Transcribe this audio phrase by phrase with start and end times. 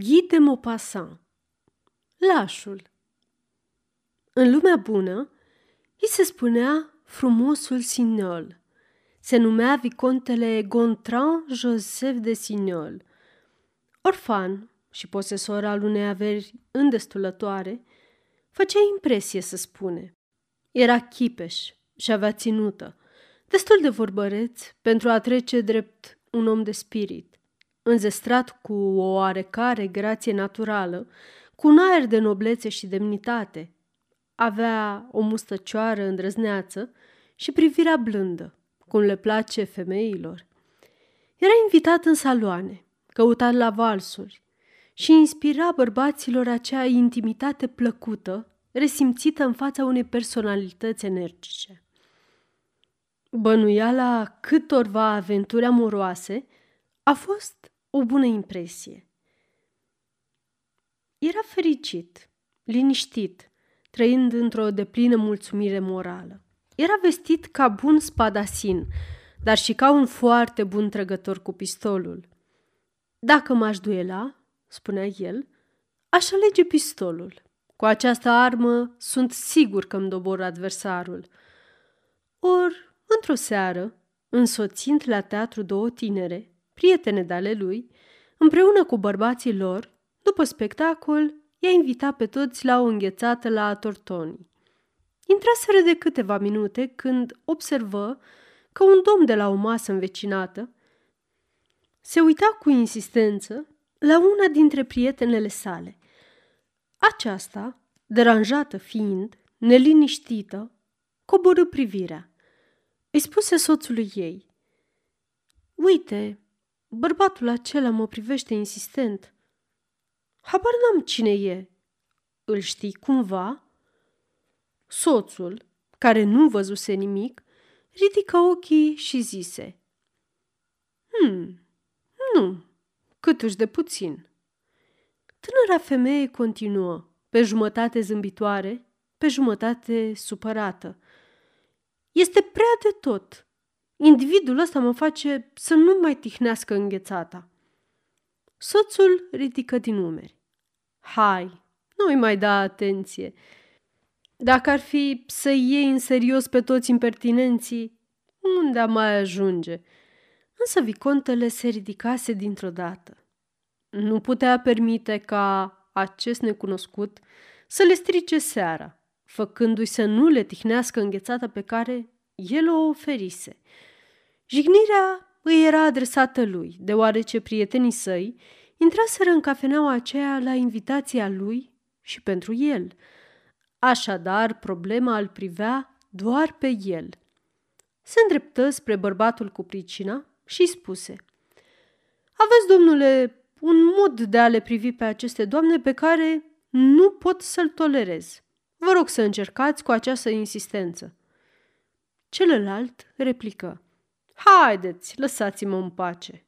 [0.00, 1.20] Guy de Maupassant
[2.16, 2.82] Lașul
[4.32, 5.30] În lumea bună,
[6.00, 8.60] îi se spunea frumosul Signol.
[9.20, 13.02] Se numea vicontele Gontran Joseph de Signol.
[14.02, 17.84] Orfan și posesor al unei averi îndestulătoare,
[18.50, 20.16] făcea impresie să spune.
[20.70, 22.96] Era chipeș și avea ținută,
[23.46, 27.37] destul de vorbăreț pentru a trece drept un om de spirit
[27.88, 31.06] înzestrat cu o oarecare grație naturală,
[31.54, 33.72] cu un aer de noblețe și demnitate.
[34.34, 36.92] Avea o mustăcioară îndrăzneață
[37.34, 38.54] și privirea blândă,
[38.88, 40.46] cum le place femeilor.
[41.36, 44.42] Era invitat în saloane, căutat la valsuri
[44.92, 51.82] și inspira bărbaților acea intimitate plăcută, resimțită în fața unei personalități energice.
[53.30, 56.46] Bănuiala câtorva aventuri amoroase
[57.02, 59.08] a fost o bună impresie.
[61.18, 62.30] Era fericit,
[62.64, 63.50] liniștit,
[63.90, 66.42] trăind într-o deplină mulțumire morală.
[66.74, 68.86] Era vestit ca bun spadasin,
[69.42, 72.28] dar și ca un foarte bun trăgător cu pistolul.
[73.18, 74.34] Dacă m-aș duela,
[74.66, 75.48] spunea el,
[76.08, 77.42] aș alege pistolul.
[77.76, 81.24] Cu această armă sunt sigur că îmi dobor adversarul.
[82.38, 83.94] Or, într-o seară,
[84.28, 87.90] însoțind la teatru două tinere, prietene de ale lui,
[88.36, 89.90] împreună cu bărbații lor,
[90.22, 94.50] după spectacol, i-a invitat pe toți la o înghețată la Tortoni.
[95.26, 98.20] Intraseră de câteva minute când observă
[98.72, 100.72] că un domn de la o masă învecinată
[102.00, 103.66] se uita cu insistență
[103.98, 105.98] la una dintre prietenele sale.
[106.96, 110.72] Aceasta, deranjată fiind, neliniștită,
[111.24, 112.30] coborâ privirea.
[113.10, 114.48] Îi spuse soțului ei,
[115.78, 116.38] Uite,
[116.88, 119.34] Bărbatul acela mă privește insistent.
[120.40, 121.68] Habar n-am cine e.
[122.44, 123.62] Îl știi cumva?
[124.86, 125.66] Soțul,
[125.98, 127.42] care nu văzuse nimic,
[127.90, 129.80] ridică ochii și zise.
[131.08, 131.60] Hmm,
[132.34, 132.64] nu,
[133.20, 134.28] câtuși de puțin.
[135.40, 138.86] Tânăra femeie continuă, pe jumătate zâmbitoare,
[139.18, 140.98] pe jumătate supărată.
[142.12, 143.47] Este prea de tot.
[144.00, 147.48] Individul ăsta mă face să nu mai tihnească înghețata.
[148.56, 150.36] Soțul ridică din umeri.
[150.98, 151.62] Hai,
[151.96, 153.32] nu-i mai da atenție.
[154.36, 158.00] Dacă ar fi să iei în serios pe toți impertinenții,
[158.62, 159.80] unde am mai ajunge?
[160.58, 163.26] Însă vicontele se ridicase dintr-o dată.
[163.88, 167.18] Nu putea permite ca acest necunoscut
[167.66, 173.56] să le strice seara, făcându-i să nu le tihnească înghețata pe care el o oferise–
[174.48, 178.36] Jignirea îi era adresată lui, deoarece prietenii săi
[178.76, 182.92] intraseră în cafeneaua aceea la invitația lui și pentru el.
[183.78, 187.08] Așadar, problema îl privea doar pe el.
[188.02, 191.16] Se îndreptă spre bărbatul cu pricina și spuse
[192.32, 197.40] Aveți, domnule, un mod de a le privi pe aceste doamne pe care nu pot
[197.40, 198.42] să-l tolerez.
[198.76, 201.14] Vă rog să încercați cu această insistență.
[202.28, 203.82] Celălalt replică.
[204.44, 206.46] Haideți, lăsați-mă în pace.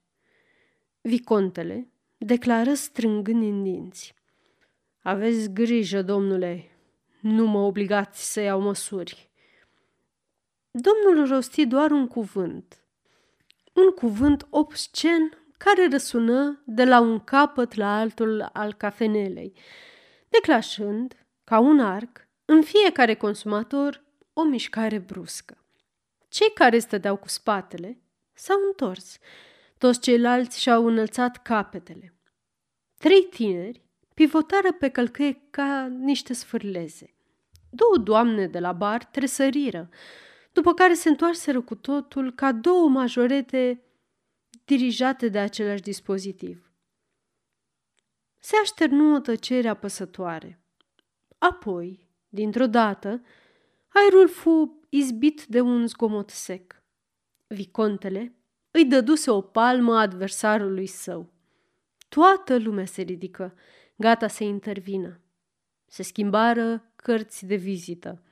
[1.00, 4.14] Vicontele declară strângând în dinți.
[5.02, 6.70] Aveți grijă, domnule,
[7.20, 9.30] nu mă obligați să iau măsuri.
[10.70, 12.84] Domnul rosti doar un cuvânt.
[13.72, 19.52] Un cuvânt obscen care răsună de la un capăt la altul al cafenelei,
[20.28, 25.59] declașând, ca un arc, în fiecare consumator o mișcare bruscă.
[26.30, 28.02] Cei care stăteau cu spatele
[28.32, 29.18] s-au întors.
[29.78, 32.14] Toți ceilalți și-au înălțat capetele.
[32.98, 33.82] Trei tineri
[34.14, 37.14] pivotară pe călcâie ca niște sfârleze.
[37.70, 39.88] Două doamne de la bar tresăriră,
[40.52, 43.84] după care se întoarseră cu totul ca două majorete
[44.64, 46.72] dirijate de același dispozitiv.
[48.38, 50.64] Se așternu o tăcere apăsătoare.
[51.38, 53.22] Apoi, dintr-o dată,
[53.88, 56.82] aerul fu izbit de un zgomot sec.
[57.46, 58.34] Vicontele
[58.70, 61.32] îi dăduse o palmă adversarului său.
[62.08, 63.54] Toată lumea se ridică,
[63.96, 65.20] gata să intervină.
[65.86, 68.22] Se schimbară cărți de vizită.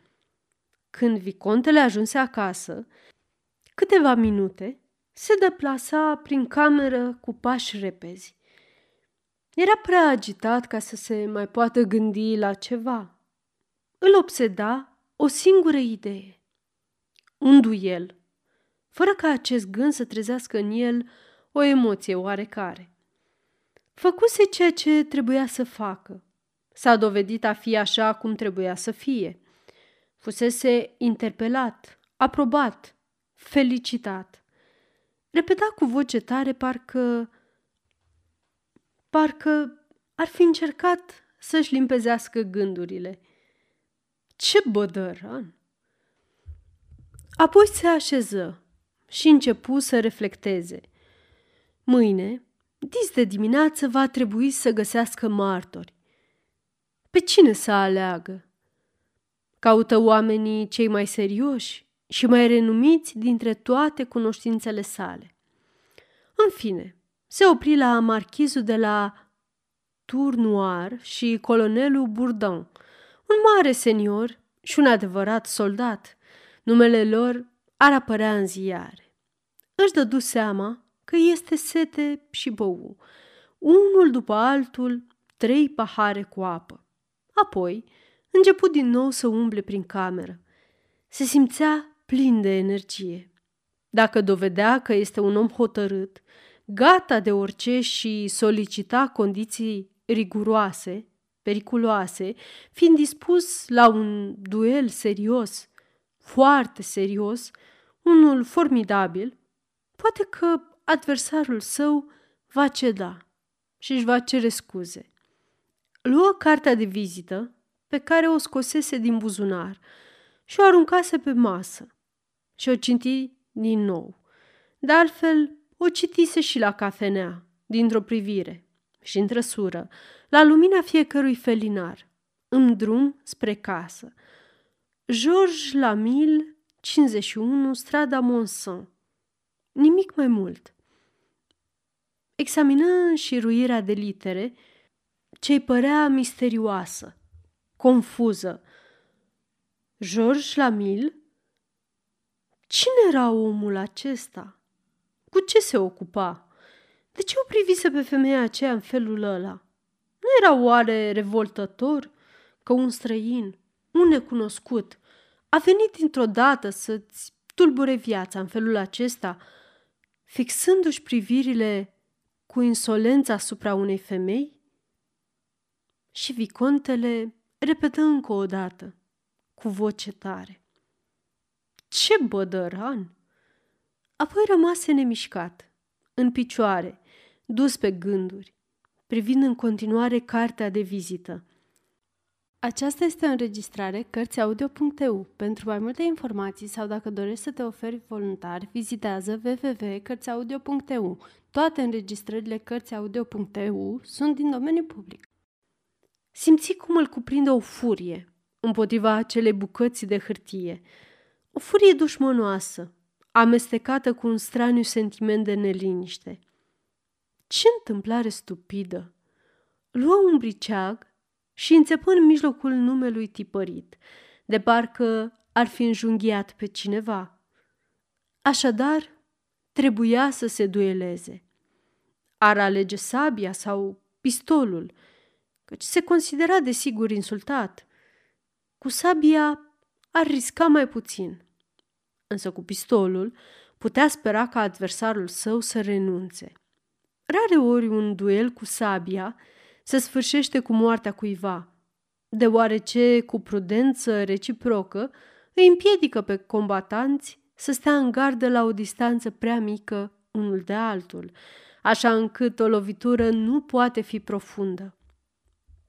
[0.90, 2.86] Când Vicontele ajunse acasă,
[3.74, 4.80] câteva minute
[5.12, 8.36] se deplasa prin cameră cu pași repezi.
[9.54, 13.18] Era prea agitat ca să se mai poată gândi la ceva.
[13.98, 16.37] Îl obseda o singură idee
[17.38, 18.16] un duel,
[18.88, 21.08] fără ca acest gând să trezească în el
[21.52, 22.92] o emoție oarecare.
[23.94, 26.22] Făcuse ceea ce trebuia să facă.
[26.72, 29.40] S-a dovedit a fi așa cum trebuia să fie.
[30.16, 32.96] Fusese interpelat, aprobat,
[33.34, 34.42] felicitat.
[35.30, 37.30] Repeta cu voce tare, parcă...
[39.10, 39.82] parcă
[40.14, 43.20] ar fi încercat să-și limpezească gândurile.
[44.36, 45.57] Ce bădăran!
[47.38, 48.62] Apoi se așeză
[49.08, 50.80] și începu să reflecteze.
[51.84, 52.42] Mâine,
[52.78, 55.94] dis de dimineață, va trebui să găsească martori.
[57.10, 58.44] Pe cine să aleagă?
[59.58, 65.34] Caută oamenii cei mai serioși și mai renumiți dintre toate cunoștințele sale.
[66.34, 66.96] În fine,
[67.26, 69.14] se opri la marchizul de la
[70.04, 72.68] Tournoir și colonelul Bourdon,
[73.26, 76.17] un mare senior și un adevărat soldat.
[76.68, 79.14] Numele lor ar apărea în ziare.
[79.74, 82.96] Își dădu seama că este sete și bău,
[83.58, 85.06] unul după altul,
[85.36, 86.86] trei pahare cu apă.
[87.32, 87.84] Apoi,
[88.30, 90.40] început din nou să umble prin cameră.
[91.08, 93.32] Se simțea plin de energie.
[93.90, 96.22] Dacă dovedea că este un om hotărât,
[96.64, 101.06] gata de orice și solicita condiții riguroase,
[101.42, 102.34] periculoase,
[102.72, 105.68] fiind dispus la un duel serios,
[106.28, 107.50] foarte serios,
[108.02, 109.38] unul formidabil,
[109.96, 112.10] poate că adversarul său
[112.52, 113.16] va ceda
[113.78, 115.12] și își va cere scuze.
[116.02, 117.52] Luă cartea de vizită
[117.86, 119.80] pe care o scosese din buzunar
[120.44, 121.86] și o aruncase pe masă
[122.54, 124.18] și o cinti din nou.
[124.78, 128.64] De altfel, o citise și la cafenea, dintr-o privire
[129.02, 129.88] și în trăsură,
[130.28, 132.08] la lumina fiecărui felinar,
[132.48, 134.12] în drum spre casă.
[135.10, 138.88] Georges Lamille, 51, strada Monsan.
[139.72, 140.74] Nimic mai mult.
[142.34, 144.54] Examină înșiruirea de litere
[145.40, 147.16] ce-i părea misterioasă,
[147.76, 148.62] confuză.
[150.04, 151.16] Georges Lamille?
[152.66, 154.58] Cine era omul acesta?
[155.30, 156.48] Cu ce se ocupa?
[157.12, 159.62] De ce o privise pe femeia aceea în felul ăla?
[160.20, 162.10] Nu era oare revoltător
[162.62, 163.58] că un străin,
[163.98, 164.98] un necunoscut,
[165.48, 169.38] a venit dintr-o dată să-ți tulbure viața în felul acesta,
[170.24, 171.94] fixându-și privirile
[172.46, 174.56] cu insolență asupra unei femei?
[176.10, 178.94] Și vicontele repetă încă o dată,
[179.54, 180.62] cu voce tare.
[181.88, 183.12] Ce bădăran!
[184.16, 185.70] Apoi rămase nemișcat,
[186.14, 186.98] în picioare,
[187.44, 188.54] dus pe gânduri,
[189.06, 191.44] privind în continuare cartea de vizită.
[192.60, 195.26] Aceasta este o înregistrare Cărțiaudio.eu.
[195.36, 201.18] Pentru mai multe informații sau dacă dorești să te oferi voluntar, vizitează www.cărțiaudio.eu.
[201.50, 205.28] Toate înregistrările Cărțiaudio.eu sunt din domeniu public.
[206.30, 210.80] Simți cum îl cuprinde o furie împotriva acelei bucăți de hârtie.
[211.52, 212.92] O furie dușmănoasă,
[213.30, 216.38] amestecată cu un straniu sentiment de neliniște–
[217.48, 219.12] ce întâmplare stupidă!
[219.90, 221.06] Luă un briceag
[221.58, 223.96] și înțepă în mijlocul numelui tipărit,
[224.44, 227.40] de parcă ar fi înjunghiat pe cineva.
[228.42, 229.10] Așadar,
[229.72, 231.44] trebuia să se dueleze.
[232.36, 234.92] Ar alege sabia sau pistolul,
[235.64, 237.86] căci se considera desigur insultat.
[238.78, 239.60] Cu sabia
[240.10, 241.44] ar risca mai puțin,
[242.26, 243.36] însă cu pistolul
[243.78, 246.52] putea spera ca adversarul său să renunțe.
[247.24, 249.36] Rare ori un duel cu sabia
[249.88, 251.68] se sfârșește cu moartea cuiva,
[252.28, 255.10] deoarece, cu prudență reciprocă,
[255.54, 260.72] îi împiedică pe combatanți să stea în gardă la o distanță prea mică unul de
[260.72, 261.30] altul,
[261.82, 264.96] așa încât o lovitură nu poate fi profundă.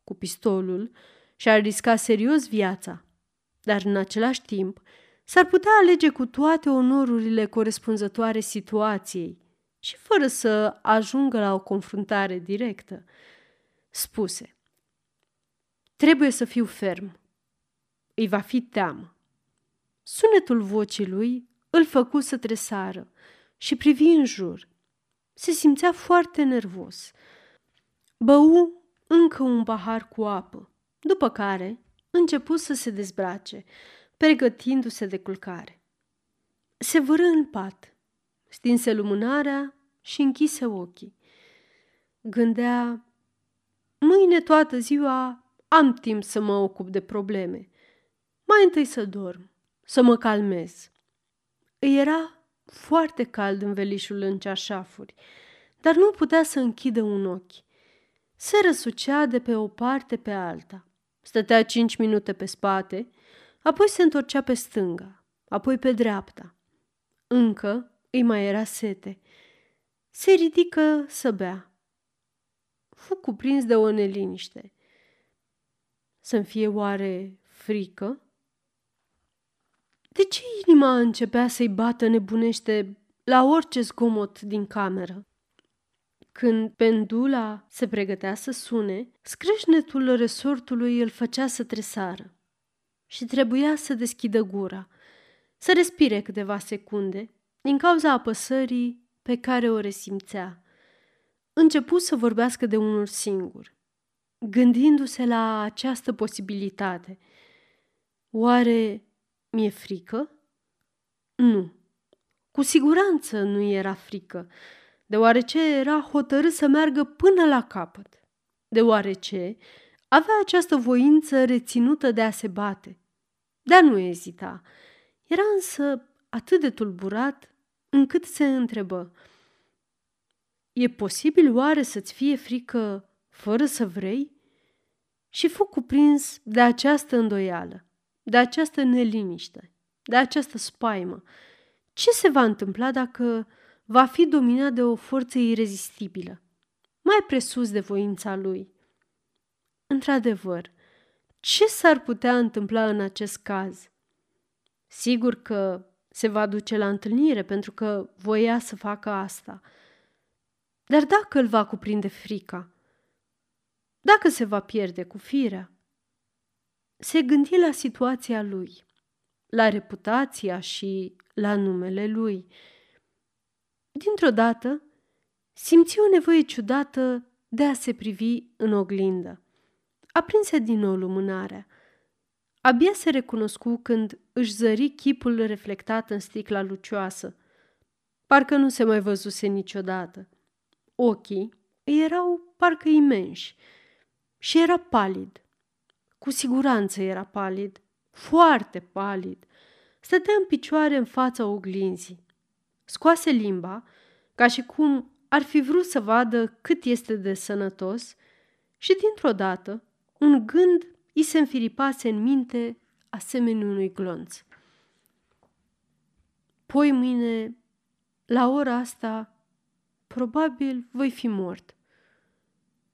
[0.04, 0.92] Cu pistolul
[1.36, 3.06] și-ar risca serios viața,
[3.62, 4.82] dar în același timp
[5.24, 9.38] s-ar putea alege cu toate onorurile corespunzătoare situației–
[9.80, 13.04] și fără să ajungă la o confruntare directă,
[14.00, 14.54] spuse
[15.96, 17.20] Trebuie să fiu ferm.
[18.14, 19.16] Îi va fi teamă.
[20.04, 23.12] Sunetul vocii lui îl făcu să tresară
[23.58, 24.68] și privi în jur.
[25.34, 27.12] Se simțea foarte nervos.
[28.18, 28.72] Bău
[29.08, 31.80] încă un pahar cu apă, după care
[32.10, 33.66] începu să se dezbrace,
[34.18, 35.82] pregătindu-se de culcare.
[36.78, 37.94] Se vâră în pat
[38.48, 41.16] stinse lumânarea și închise ochii.
[42.22, 43.09] Gândea,
[44.00, 47.70] mâine toată ziua am timp să mă ocup de probleme.
[48.46, 49.52] Mai întâi să dorm,
[49.84, 50.92] să mă calmez.
[51.80, 55.16] Îi era foarte cald în velișul în ceașafuri,
[55.82, 57.68] dar nu putea să închidă un ochi.
[58.36, 60.88] Se răsucea de pe o parte pe alta.
[61.22, 63.10] Stătea cinci minute pe spate,
[63.62, 66.56] apoi se întorcea pe stânga, apoi pe dreapta.
[67.28, 69.20] Încă îi mai era sete.
[70.10, 71.69] Se ridică să bea.
[73.00, 74.72] Fu cuprins de o neliniște.
[76.20, 78.22] Să-mi fie oare frică?
[80.10, 85.26] De ce inima începea să-i bată nebunește la orice zgomot din cameră?
[86.32, 92.34] Când pendula se pregătea să sune, scrâșnetul resortului îl făcea să tresară
[93.06, 94.88] și trebuia să deschidă gura,
[95.58, 97.30] să respire câteva secunde
[97.62, 100.64] din cauza apăsării pe care o resimțea.
[101.62, 103.76] Începu să vorbească de unul singur,
[104.38, 107.20] gândindu-se la această posibilitate.
[108.30, 109.04] Oare
[109.50, 110.32] mi-e frică?
[111.36, 111.74] Nu.
[112.52, 114.50] Cu siguranță nu era frică,
[115.06, 118.20] deoarece era hotărât să meargă până la capăt,
[118.68, 119.58] deoarece
[120.08, 122.98] avea această voință reținută de a se bate,
[123.62, 124.62] de a nu ezita.
[125.26, 127.56] Era însă atât de tulburat
[127.90, 129.12] încât se întrebă
[130.74, 134.32] E posibil oare să-ți fie frică fără să vrei?
[135.30, 137.86] Și fu cuprins de această îndoială,
[138.24, 139.74] de această neliniște,
[140.04, 141.24] de această spaimă.
[141.94, 143.48] Ce se va întâmpla dacă
[143.86, 146.42] va fi dominat de o forță irezistibilă,
[147.02, 148.74] mai presus de voința lui?
[149.88, 150.72] Într-adevăr,
[151.40, 153.90] ce s-ar putea întâmpla în acest caz?
[154.88, 159.62] Sigur că se va duce la întâlnire pentru că voia să facă asta.
[160.92, 162.72] Dar dacă îl va cuprinde frica,
[164.00, 165.72] dacă se va pierde cu firea,
[166.98, 168.86] se gândi la situația lui,
[169.46, 172.48] la reputația și la numele lui.
[173.92, 174.82] Dintr-o dată,
[175.54, 179.42] simți o nevoie ciudată de a se privi în oglindă.
[180.12, 181.68] Aprinse din nou lumânarea.
[182.62, 187.36] Abia se recunoscu când își zări chipul reflectat în sticla lucioasă.
[188.26, 190.28] Parcă nu se mai văzuse niciodată.
[191.02, 191.54] Ochii
[191.84, 193.56] îi erau parcă imenși
[194.38, 195.42] și era palid.
[196.18, 199.46] Cu siguranță era palid, foarte palid.
[200.00, 202.24] Stătea în picioare în fața oglinzii.
[202.86, 203.84] Scoase limba,
[204.36, 208.16] ca și cum ar fi vrut să vadă cât este de sănătos
[208.78, 209.84] și dintr-o dată
[210.18, 212.78] un gând îi se înfiripase în minte
[213.10, 214.44] asemenea unui glonț.
[216.66, 217.58] Poi mâine,
[218.26, 219.39] la ora asta,
[220.16, 221.76] probabil voi fi mort.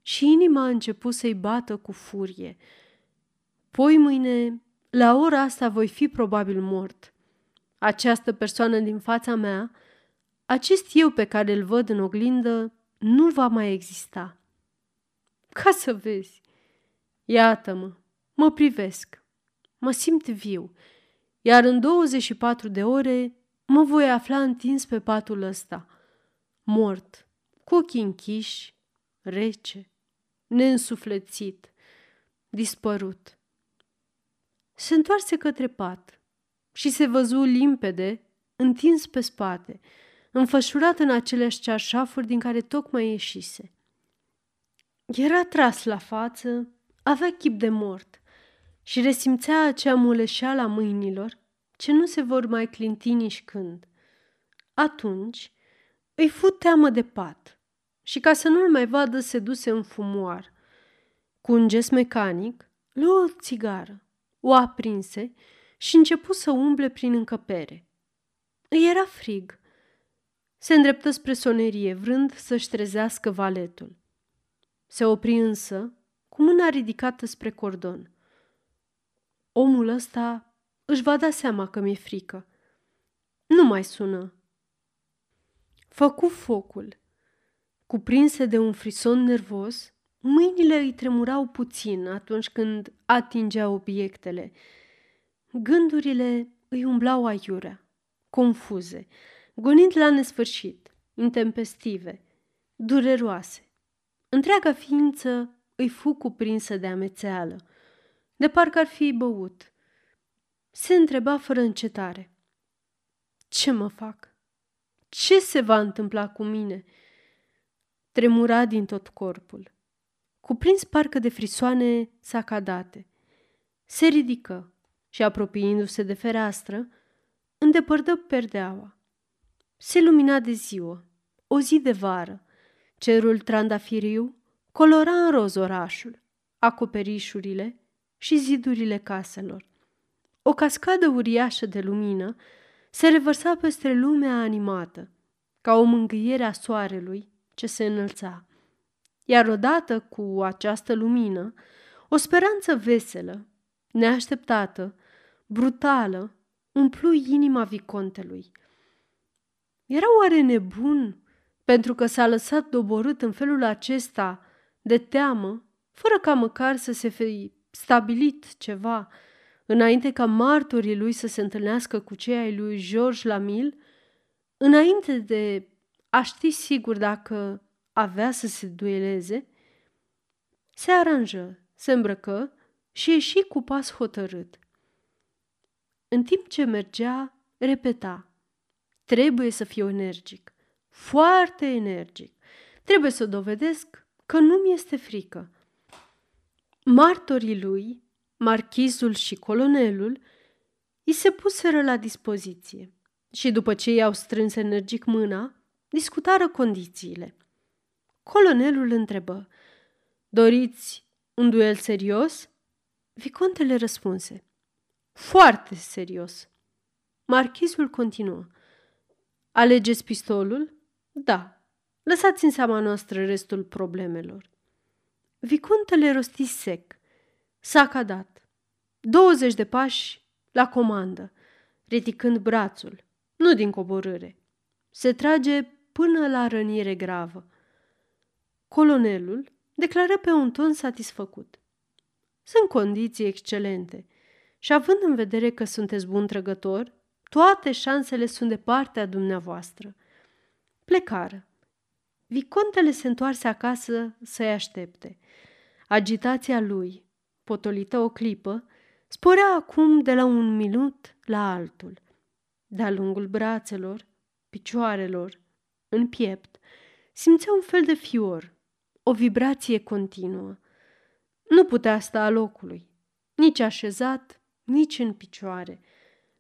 [0.02, 2.58] Și inima a început să-i bată cu furie.
[3.72, 7.14] Poi mâine, la ora asta, voi fi probabil mort.
[7.78, 9.72] Această persoană din fața mea,
[10.46, 14.38] acest eu pe care îl văd în oglindă, nu va mai exista.
[15.50, 16.42] Ca să vezi,
[17.26, 17.92] iată-mă,
[18.34, 19.24] mă privesc,
[19.78, 20.72] mă simt viu,
[21.42, 25.86] iar în 24 de ore mă voi afla întins pe patul ăsta,
[26.66, 27.28] mort,
[27.64, 28.76] cu ochii închiși,
[29.22, 29.92] rece,
[30.48, 31.74] neînsuflețit,
[32.50, 33.38] dispărut.
[34.74, 36.22] Se întoarse către pat
[36.72, 38.22] și se văzu limpede,
[38.56, 39.80] întins pe spate,
[40.32, 43.72] înfășurat în aceleași cearșafuri din care tocmai ieșise.
[45.06, 46.70] Era tras la față,
[47.04, 48.22] avea chip de mort
[48.82, 51.38] și resimțea acea muleșeală a mâinilor
[51.78, 53.88] ce nu se vor mai clinti nici când.
[54.74, 55.52] Atunci
[56.16, 57.60] îi fu teamă de pat
[58.02, 60.54] și ca să nu-l mai vadă se duse în fumoar.
[61.42, 64.04] Cu un gest mecanic, luă o țigară,
[64.40, 65.34] o aprinse
[65.78, 67.88] și începu să umble prin încăpere.
[68.70, 69.60] Îi era frig.
[70.58, 73.96] Se îndreptă spre sonerie, vrând să-și trezească valetul.
[74.88, 75.94] Se opri însă,
[76.30, 78.12] cu mâna ridicată spre cordon.
[79.52, 80.54] Omul ăsta
[80.86, 82.48] își va da seama că mi-e frică.
[83.46, 84.34] Nu mai sună.
[85.96, 86.98] Făcu focul.
[87.86, 94.52] Cuprinse de un frison nervos, mâinile îi tremurau puțin atunci când atingea obiectele.
[95.52, 97.86] Gândurile îi umblau aiurea,
[98.30, 99.08] confuze,
[99.54, 102.22] gonind la nesfârșit, intempestive,
[102.76, 103.70] dureroase.
[104.30, 107.56] Întreaga ființă îi fu cuprinsă de amețeală,
[108.36, 109.74] de parcă ar fi băut–
[110.72, 112.32] se întreba fără încetare.
[113.48, 114.35] Ce mă fac?
[115.18, 116.84] Ce se va întâmpla cu mine?
[118.12, 119.72] Tremura din tot corpul.
[120.40, 123.08] Cuprins parcă de frisoane sacadate.
[123.86, 124.74] Se ridică
[125.10, 126.88] și, apropiindu-se de fereastră,
[127.58, 128.98] îndepărtă perdeaua.
[129.78, 131.06] Se lumina de ziua,
[131.48, 132.46] o zi de vară,
[132.98, 134.36] cerul trandafiriu,
[134.72, 136.22] colora în roz orașul,
[136.60, 137.80] acoperișurile
[138.18, 139.66] și zidurile caselor.
[140.42, 142.36] O cascadă uriașă de lumină
[142.96, 145.10] se revărsa peste lumea animată,
[145.62, 148.46] ca o mângâiere a soarelui ce se înălța.
[149.26, 151.54] Iar odată cu această lumină,
[152.10, 153.48] o speranță veselă,
[153.92, 154.96] neașteptată,
[155.46, 156.36] brutală,
[156.72, 158.52] umplu inima vicontelui.
[159.86, 161.24] Era oare nebun
[161.64, 164.46] pentru că s-a lăsat doborât în felul acesta
[164.82, 169.10] de teamă, fără ca măcar să se fi stabilit ceva,
[169.66, 173.78] înainte ca martorii lui să se întâlnească cu cei ai lui George Lamil,
[174.58, 175.68] înainte de
[176.10, 179.48] a ști sigur dacă avea să se dueleze,
[180.74, 182.54] se aranjă, se îmbrăcă
[182.92, 184.60] și ieși cu pas hotărât.
[186.08, 188.30] În timp ce mergea, repeta.
[189.06, 190.54] Trebuie să fiu energic,
[190.90, 192.34] foarte energic.
[192.84, 195.52] Trebuie să dovedesc că nu mi este frică.
[196.86, 198.04] Martorii lui,
[198.38, 200.20] marchizul și colonelul,
[201.04, 202.94] îi se puseră la dispoziție
[203.32, 205.56] și după ce i-au strâns energic mâna,
[205.90, 207.36] discutară condițiile.
[208.24, 209.48] Colonelul întrebă,
[210.30, 212.50] Doriți un duel serios?"
[213.14, 214.44] Vicontele răspunse,
[215.12, 216.50] Foarte serios."
[217.26, 218.48] Marchizul continuă,
[219.52, 220.74] Alegeți pistolul?
[221.12, 221.62] Da.
[222.04, 224.50] Lăsați în seama noastră restul problemelor.
[225.40, 226.95] Vicontele rosti sec.
[227.66, 228.48] S-a cadat.
[229.00, 231.32] 20 de pași la comandă,
[231.86, 233.04] ridicând brațul,
[233.36, 234.38] nu din coborâre.
[234.92, 237.48] Se trage până la rănire gravă.
[238.68, 241.60] Colonelul declară pe un ton satisfăcut.
[242.44, 244.06] Sunt condiții excelente
[244.60, 246.94] și având în vedere că sunteți bun trăgător,
[247.30, 249.96] toate șansele sunt de partea dumneavoastră.
[250.84, 251.48] Plecară.
[252.26, 255.18] Vicontele se întoarse acasă să-i aștepte.
[255.88, 257.05] Agitația lui,
[257.46, 258.68] potolită o clipă,
[259.08, 262.00] sporea acum de la un minut la altul.
[262.68, 264.08] De-a lungul brațelor,
[264.50, 265.40] picioarelor,
[265.90, 266.60] în piept,
[267.14, 268.54] simțea un fel de fior,
[269.04, 270.58] o vibrație continuă.
[271.50, 272.90] Nu putea sta a locului,
[273.36, 275.82] nici așezat, nici în picioare.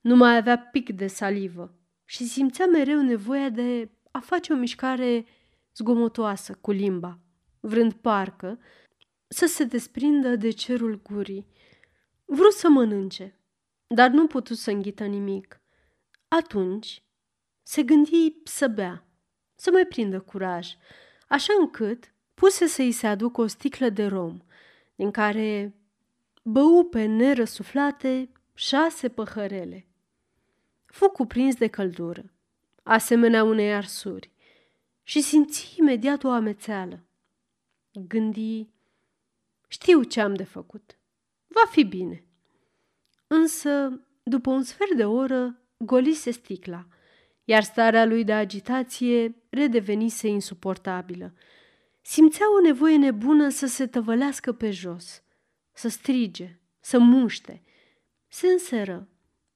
[0.01, 5.25] Nu mai avea pic de salivă și simțea mereu nevoia de a face o mișcare
[5.75, 7.19] zgomotoasă cu limba,
[7.59, 8.59] vrând parcă
[9.27, 11.47] să se desprindă de cerul gurii.
[12.25, 13.39] Vrut să mănânce,
[13.87, 15.61] dar nu putut să înghită nimic.
[16.27, 17.03] Atunci
[17.63, 19.05] se gândi să bea,
[19.55, 20.75] să mai prindă curaj,
[21.27, 24.41] așa încât puse să-i se aducă o sticlă de rom,
[24.95, 25.75] din care
[26.43, 29.87] bău pe nerăsuflate șase păhărele.
[30.85, 32.33] Fu cuprins de căldură,
[32.83, 34.31] asemenea unei arsuri,
[35.03, 37.03] și simți imediat o amețeală.
[37.91, 38.69] Gândi,
[39.67, 40.97] știu ce am de făcut.
[41.47, 42.25] Va fi bine.
[43.27, 46.87] Însă, după un sfert de oră, golise sticla,
[47.43, 51.33] iar starea lui de agitație redevenise insuportabilă.
[52.01, 55.23] Simțea o nevoie nebună să se tăvălească pe jos,
[55.73, 57.63] să strige, să muște.
[58.27, 59.07] Se înseră.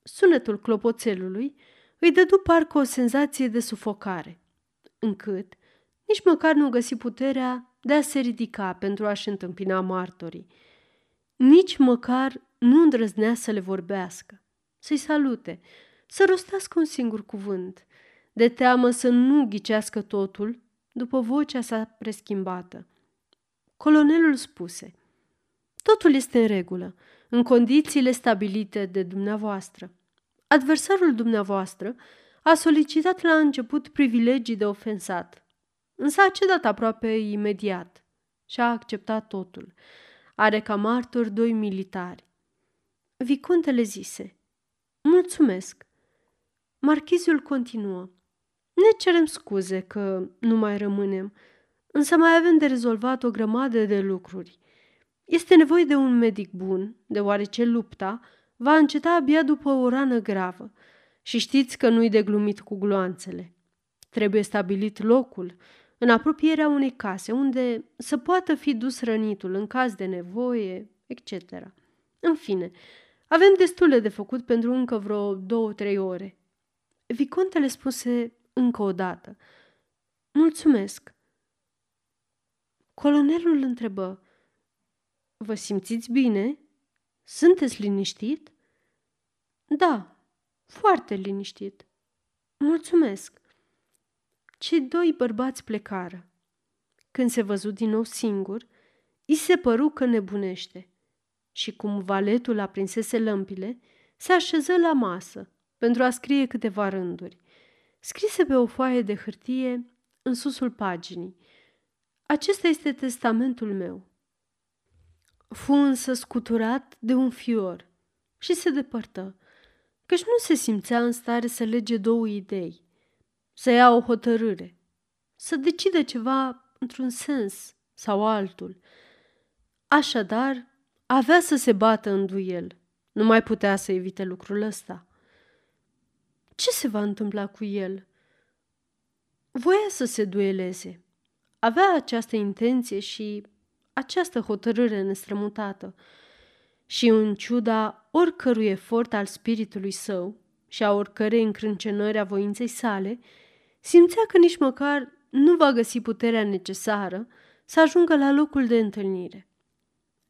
[0.03, 1.55] Sunetul clopoțelului
[1.99, 4.41] îi dădu parcă o senzație de sufocare,
[4.99, 5.53] încât
[6.09, 10.47] nici măcar nu găsi puterea de a se ridica pentru a-și întâmpina martorii.
[11.35, 14.41] Nici măcar nu îndrăznea să le vorbească,
[14.79, 15.59] să-i salute,
[16.07, 17.85] să rostească un singur cuvânt,
[18.33, 20.59] de teamă să nu ghicească totul
[20.91, 22.87] după vocea sa preschimbată.
[23.77, 24.93] Colonelul spuse,
[25.83, 26.95] Totul este în regulă,
[27.29, 29.91] în condițiile stabilite de dumneavoastră.
[30.47, 31.95] Adversarul dumneavoastră
[32.41, 35.43] a solicitat la început privilegii de ofensat,
[35.99, 38.03] însă a cedat aproape imediat
[38.45, 39.73] și a acceptat totul.
[40.35, 42.27] Are ca martori doi militari.
[43.17, 44.37] Vicontele zise,
[45.01, 45.87] Mulțumesc.
[46.79, 48.09] Marchizul continuă.
[48.73, 51.33] Ne cerem scuze că nu mai rămânem,
[51.91, 54.59] însă mai avem de rezolvat o grămadă de lucruri.
[55.25, 58.19] Este nevoie de un medic bun, deoarece lupta
[58.55, 60.71] va înceta abia după o rană gravă
[61.21, 63.53] și știți că nu-i de glumit cu gloanțele.
[64.09, 65.57] Trebuie stabilit locul,
[65.99, 71.51] în apropierea unei case, unde să poată fi dus rănitul în caz de nevoie, etc.
[72.19, 72.71] În fine,
[73.27, 76.37] avem destule de făcut pentru încă vreo două-trei ore.
[77.05, 79.37] Vicontele spuse încă o dată.
[80.31, 81.13] Mulțumesc.
[82.93, 84.23] Colonelul întrebă.
[85.37, 86.59] Vă simțiți bine?
[87.23, 88.51] Sunteți liniștit?
[89.65, 90.17] Da,
[90.65, 91.85] foarte liniștit.
[92.57, 93.38] Mulțumesc.
[94.59, 96.27] Cei doi bărbați plecară.
[97.11, 98.67] Când se văzut din nou singur,
[99.25, 100.89] i se păru că nebunește
[101.51, 103.79] și cum valetul aprinsese lămpile,
[104.17, 107.37] se așeză la masă pentru a scrie câteva rânduri.
[107.99, 109.85] Scrise pe o foaie de hârtie
[110.21, 111.37] în susul paginii.
[112.25, 114.07] Acesta este testamentul meu.
[115.47, 117.87] Fu însă scuturat de un fior
[118.37, 119.35] și se depărtă,
[120.05, 122.87] căci nu se simțea în stare să lege două idei,
[123.59, 124.77] să ia o hotărâre,
[125.35, 128.79] să decide ceva într-un sens sau altul.
[129.87, 130.67] Așadar,
[131.05, 132.77] avea să se bată în duel.
[133.11, 135.07] Nu mai putea să evite lucrul ăsta.
[136.55, 138.07] Ce se va întâmpla cu el?
[139.51, 141.03] Voia să se dueleze.
[141.59, 143.45] Avea această intenție și
[143.93, 145.95] această hotărâre nestrămutată.
[146.85, 153.19] Și în ciuda oricărui efort al spiritului său și a oricărei încrâncenări a voinței sale,
[153.79, 157.27] simțea că nici măcar nu va găsi puterea necesară
[157.65, 159.47] să ajungă la locul de întâlnire.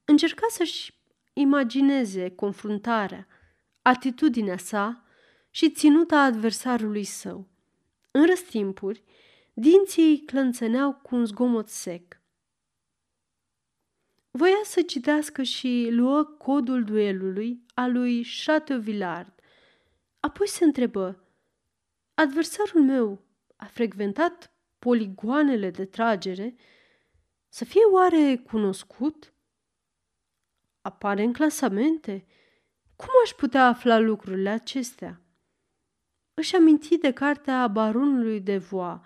[0.05, 0.93] Încerca să-și
[1.33, 3.27] imagineze confruntarea,
[3.81, 5.03] atitudinea sa
[5.49, 7.47] și ținuta adversarului său.
[8.11, 9.03] În răstimpuri,
[9.53, 12.21] dinții clănțăneau cu un zgomot sec.
[14.31, 19.33] Voia să citească și luă codul duelului al lui Chateauvillard.
[20.19, 21.23] Apoi se întrebă,
[22.13, 23.21] adversarul meu
[23.59, 26.55] a frecventat poligoanele de tragere?
[27.49, 29.33] Să fie oare cunoscut?
[30.81, 32.25] Apare în clasamente?
[32.95, 35.21] Cum aș putea afla lucrurile acestea?
[36.33, 39.05] Își aminti de cartea baronului de Voa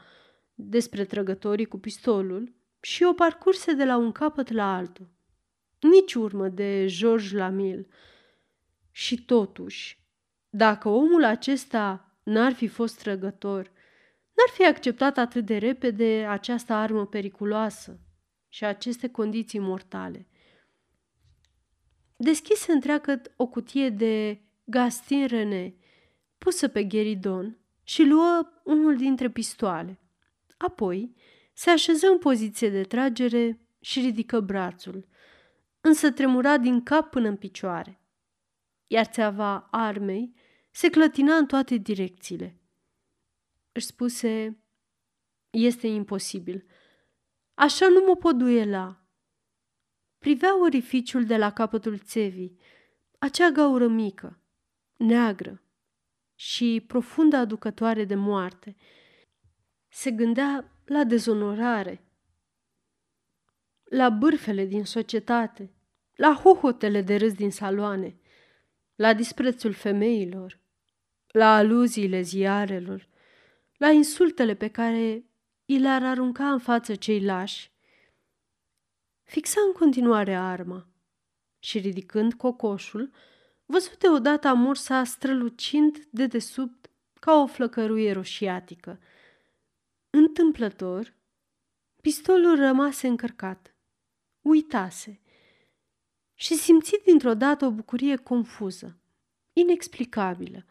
[0.53, 5.09] despre trăgătorii cu pistolul și o parcurse de la un capăt la altul.
[5.79, 7.87] Nici urmă de George Lamil.
[8.91, 9.99] Și totuși,
[10.49, 13.71] dacă omul acesta n-ar fi fost trăgător,
[14.33, 17.99] n-ar fi acceptat atât de repede această armă periculoasă
[18.49, 20.27] și aceste condiții mortale
[22.23, 25.73] deschise întreagă o cutie de Gastin René,
[26.37, 29.99] pusă pe gheridon și luă unul dintre pistoale.
[30.57, 31.15] Apoi
[31.53, 35.07] se așeză în poziție de tragere și ridică brațul,
[35.81, 38.01] însă tremura din cap până în picioare.
[38.87, 40.33] Iar țeava armei
[40.71, 42.57] se clătina în toate direcțiile.
[43.73, 44.63] Își spuse,
[45.49, 46.65] este imposibil.
[47.53, 49.03] Așa nu mă pot duela
[50.17, 52.57] privea orificiul de la capătul țevii,
[53.19, 54.39] acea gaură mică,
[54.97, 55.61] neagră
[56.35, 58.75] și profundă aducătoare de moarte.
[59.87, 62.07] Se gândea la dezonorare,
[63.83, 65.73] la bârfele din societate,
[66.15, 68.19] la hohotele de râs din saloane,
[68.95, 70.59] la disprețul femeilor,
[71.27, 73.07] la aluziile ziarelor,
[73.83, 75.25] la insultele pe care
[75.65, 77.71] i le-ar arunca în față cei lași,
[79.23, 80.87] Fixa în continuare arma
[81.59, 83.11] și, ridicând cocoșul,
[83.65, 88.99] văzut deodată amursa strălucind de desubt ca o flăcăruie roșiatică.
[90.09, 91.13] Întâmplător,
[92.01, 93.75] pistolul rămase încărcat.
[94.41, 95.21] Uitase
[96.33, 98.97] și simți dintr-o dată o bucurie confuză,
[99.53, 100.65] inexplicabilă.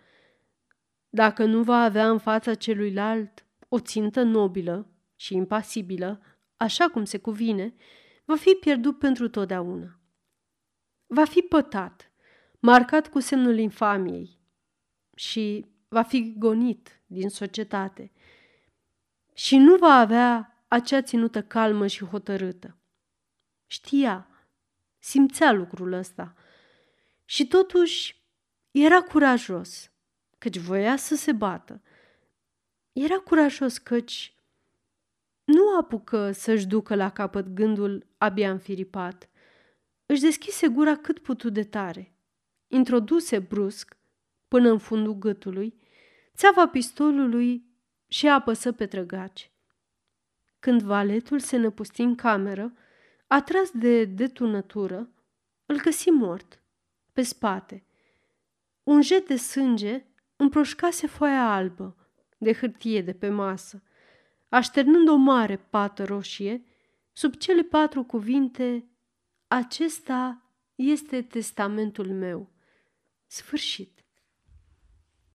[1.15, 6.23] Dacă nu va avea în fața celuilalt o țintă nobilă și impasibilă,
[6.57, 7.75] așa cum se cuvine,
[8.25, 10.01] va fi pierdut pentru totdeauna.
[11.07, 12.13] Va fi pătat,
[12.59, 14.39] marcat cu semnul infamiei
[15.17, 18.13] și va fi gonit din societate
[19.35, 22.77] și nu va avea acea ținută calmă și hotărâtă.
[23.67, 24.29] Știa,
[24.99, 26.35] simțea lucrul ăsta
[27.25, 28.25] și totuși
[28.71, 29.92] era curajos,
[30.43, 31.83] căci voia să se bată.
[32.93, 34.35] Era curajos căci
[35.45, 39.29] nu apucă să-și ducă la capăt gândul abia înfiripat.
[40.07, 42.17] Își deschise gura cât putu de tare.
[42.69, 43.97] Introduse brusc,
[44.49, 45.75] până în fundul gâtului,
[46.37, 47.65] țeava pistolului
[48.09, 49.51] și apăsă pe trăgaci.
[50.59, 52.73] Când valetul se năpusti în cameră,
[53.27, 55.11] atras de detunătură,
[55.67, 56.63] îl găsi mort,
[57.13, 57.85] pe spate.
[58.83, 60.07] Un jet de sânge
[60.43, 61.97] împroșcase foaia albă
[62.39, 63.83] de hârtie de pe masă
[64.53, 66.65] așternând o mare pată roșie,
[67.13, 68.87] sub cele patru cuvinte,
[69.47, 70.43] acesta
[70.75, 72.51] este testamentul meu.
[73.27, 74.02] Sfârșit.